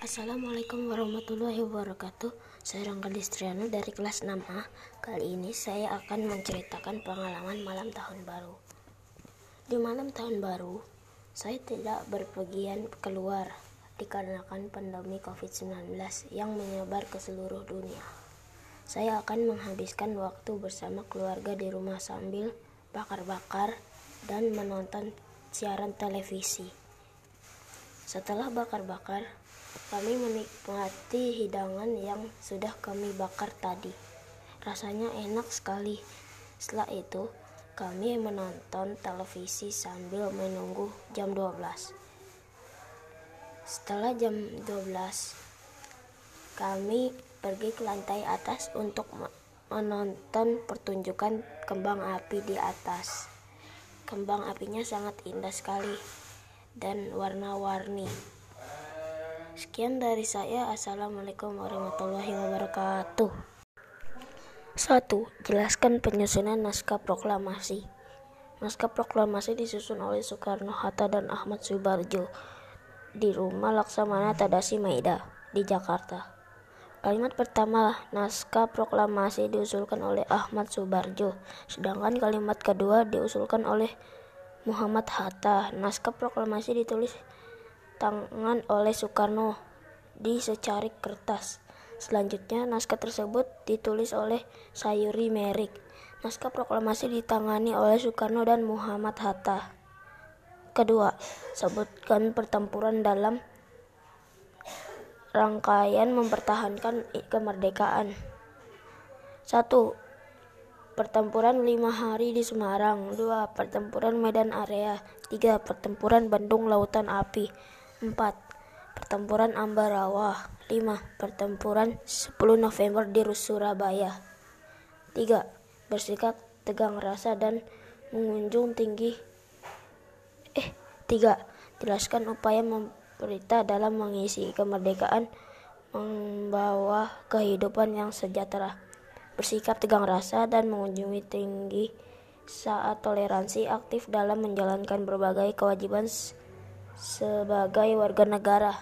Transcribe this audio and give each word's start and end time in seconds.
Assalamualaikum 0.00 0.88
warahmatullahi 0.88 1.60
wabarakatuh. 1.60 2.32
Saya 2.64 2.88
Rangga 2.88 3.12
Distriano 3.12 3.68
dari 3.68 3.92
kelas 3.92 4.24
6A 4.24 4.64
Kali 5.04 5.36
ini 5.36 5.52
saya 5.52 5.92
akan 5.92 6.24
menceritakan 6.24 7.04
pengalaman 7.04 7.60
malam 7.60 7.92
tahun 7.92 8.24
baru. 8.24 8.56
Di 9.68 9.76
malam 9.76 10.08
tahun 10.08 10.40
baru 10.40 10.80
Saya 11.36 11.60
tidak 11.60 12.08
berpergian 12.08 12.88
keluar 13.04 13.52
Dikarenakan 14.00 14.72
pandemi 14.72 15.20
COVID-19 15.20 15.92
yang 16.32 16.56
menyebar 16.56 17.04
ke 17.04 17.20
seluruh 17.20 17.68
dunia. 17.68 18.00
Saya 18.88 19.20
akan 19.20 19.52
menghabiskan 19.52 20.16
waktu 20.16 20.56
bersama 20.56 21.04
keluarga 21.12 21.52
di 21.52 21.68
rumah 21.68 22.00
sambil 22.00 22.56
bakar-bakar 22.96 23.76
dan 24.24 24.48
menonton 24.56 25.12
siaran 25.52 25.92
televisi. 25.92 26.64
Setelah 28.08 28.48
bakar-bakar, 28.48 29.28
kami 29.90 30.14
menikmati 30.14 31.44
hidangan 31.44 31.90
yang 31.98 32.22
sudah 32.38 32.70
kami 32.78 33.10
bakar 33.14 33.50
tadi. 33.58 33.90
Rasanya 34.62 35.10
enak 35.26 35.50
sekali. 35.50 35.98
Setelah 36.60 36.90
itu, 36.94 37.26
kami 37.74 38.20
menonton 38.20 38.94
televisi 39.00 39.72
sambil 39.72 40.28
menunggu 40.30 40.92
jam 41.16 41.32
12. 41.32 41.96
Setelah 43.64 44.12
jam 44.18 44.36
12, 44.68 44.90
kami 46.60 47.14
pergi 47.40 47.72
ke 47.72 47.82
lantai 47.86 48.20
atas 48.28 48.68
untuk 48.76 49.08
menonton 49.72 50.60
pertunjukan 50.68 51.40
kembang 51.64 52.02
api 52.04 52.44
di 52.44 52.58
atas. 52.60 53.32
Kembang 54.04 54.44
apinya 54.50 54.82
sangat 54.82 55.16
indah 55.24 55.54
sekali 55.54 55.94
dan 56.76 57.14
warna-warni. 57.14 58.10
Sekian 59.60 60.00
dari 60.00 60.24
saya. 60.24 60.72
Assalamualaikum 60.72 61.52
warahmatullahi 61.60 62.32
wabarakatuh. 62.32 63.28
1. 64.72 64.80
Jelaskan 65.44 66.00
penyusunan 66.00 66.56
naskah 66.64 66.96
proklamasi. 66.96 67.84
Naskah 68.64 68.88
proklamasi 68.88 69.60
disusun 69.60 70.00
oleh 70.00 70.24
Soekarno 70.24 70.72
Hatta 70.72 71.12
dan 71.12 71.28
Ahmad 71.28 71.60
Subarjo 71.60 72.32
di 73.12 73.36
rumah 73.36 73.76
Laksamana 73.76 74.32
Tadasi 74.32 74.80
Maida 74.80 75.28
di 75.52 75.60
Jakarta. 75.60 76.32
Kalimat 77.04 77.36
pertama 77.36 78.00
naskah 78.16 78.64
proklamasi 78.64 79.52
diusulkan 79.52 80.00
oleh 80.00 80.24
Ahmad 80.32 80.72
Subarjo, 80.72 81.36
sedangkan 81.68 82.16
kalimat 82.16 82.56
kedua 82.56 83.04
diusulkan 83.04 83.68
oleh 83.68 83.92
Muhammad 84.64 85.04
Hatta. 85.12 85.68
Naskah 85.76 86.16
proklamasi 86.16 86.72
ditulis 86.80 87.12
tangan 88.00 88.64
oleh 88.72 88.96
Soekarno 88.96 89.60
di 90.16 90.40
secarik 90.40 90.96
kertas. 91.04 91.60
Selanjutnya, 92.00 92.64
naskah 92.64 92.96
tersebut 92.96 93.44
ditulis 93.68 94.16
oleh 94.16 94.40
Sayuri 94.72 95.28
Merik. 95.28 95.68
Naskah 96.24 96.48
proklamasi 96.48 97.12
ditangani 97.12 97.76
oleh 97.76 98.00
Soekarno 98.00 98.40
dan 98.48 98.64
Muhammad 98.64 99.20
Hatta. 99.20 99.76
Kedua, 100.72 101.12
sebutkan 101.52 102.32
pertempuran 102.32 103.04
dalam 103.04 103.44
rangkaian 105.36 106.08
mempertahankan 106.16 107.04
kemerdekaan. 107.28 108.16
Satu, 109.44 109.92
pertempuran 110.96 111.68
lima 111.68 111.92
hari 111.92 112.32
di 112.32 112.40
Semarang. 112.40 113.12
Dua, 113.12 113.52
pertempuran 113.52 114.16
Medan 114.16 114.56
Area. 114.56 115.04
Tiga, 115.28 115.60
pertempuran 115.60 116.32
Bandung 116.32 116.64
Lautan 116.64 117.12
Api. 117.12 117.50
4. 118.00 118.16
Pertempuran 118.96 119.52
Ambarawa 119.60 120.48
5. 120.72 121.20
Pertempuran 121.20 122.00
10 122.08 122.32
November 122.56 123.04
di 123.04 123.20
Surabaya 123.36 124.24
3. 125.12 125.44
Bersikap 125.92 126.40
tegang 126.64 126.96
rasa 126.96 127.36
dan 127.36 127.60
mengunjung 128.08 128.72
tinggi 128.72 129.12
Eh, 130.56 130.72
3. 131.12 131.44
Jelaskan 131.84 132.24
upaya 132.32 132.64
pemerintah 133.20 133.68
dalam 133.68 134.00
mengisi 134.00 134.48
kemerdekaan 134.56 135.28
membawa 135.92 137.12
kehidupan 137.28 138.00
yang 138.00 138.16
sejahtera 138.16 138.80
bersikap 139.36 139.76
tegang 139.76 140.08
rasa 140.08 140.48
dan 140.48 140.72
mengunjungi 140.72 141.20
tinggi 141.28 141.92
saat 142.48 143.04
toleransi 143.04 143.68
aktif 143.68 144.08
dalam 144.08 144.40
menjalankan 144.40 145.04
berbagai 145.04 145.52
kewajiban 145.52 146.08
sebagai 147.00 147.96
warga 147.96 148.28
negara 148.28 148.72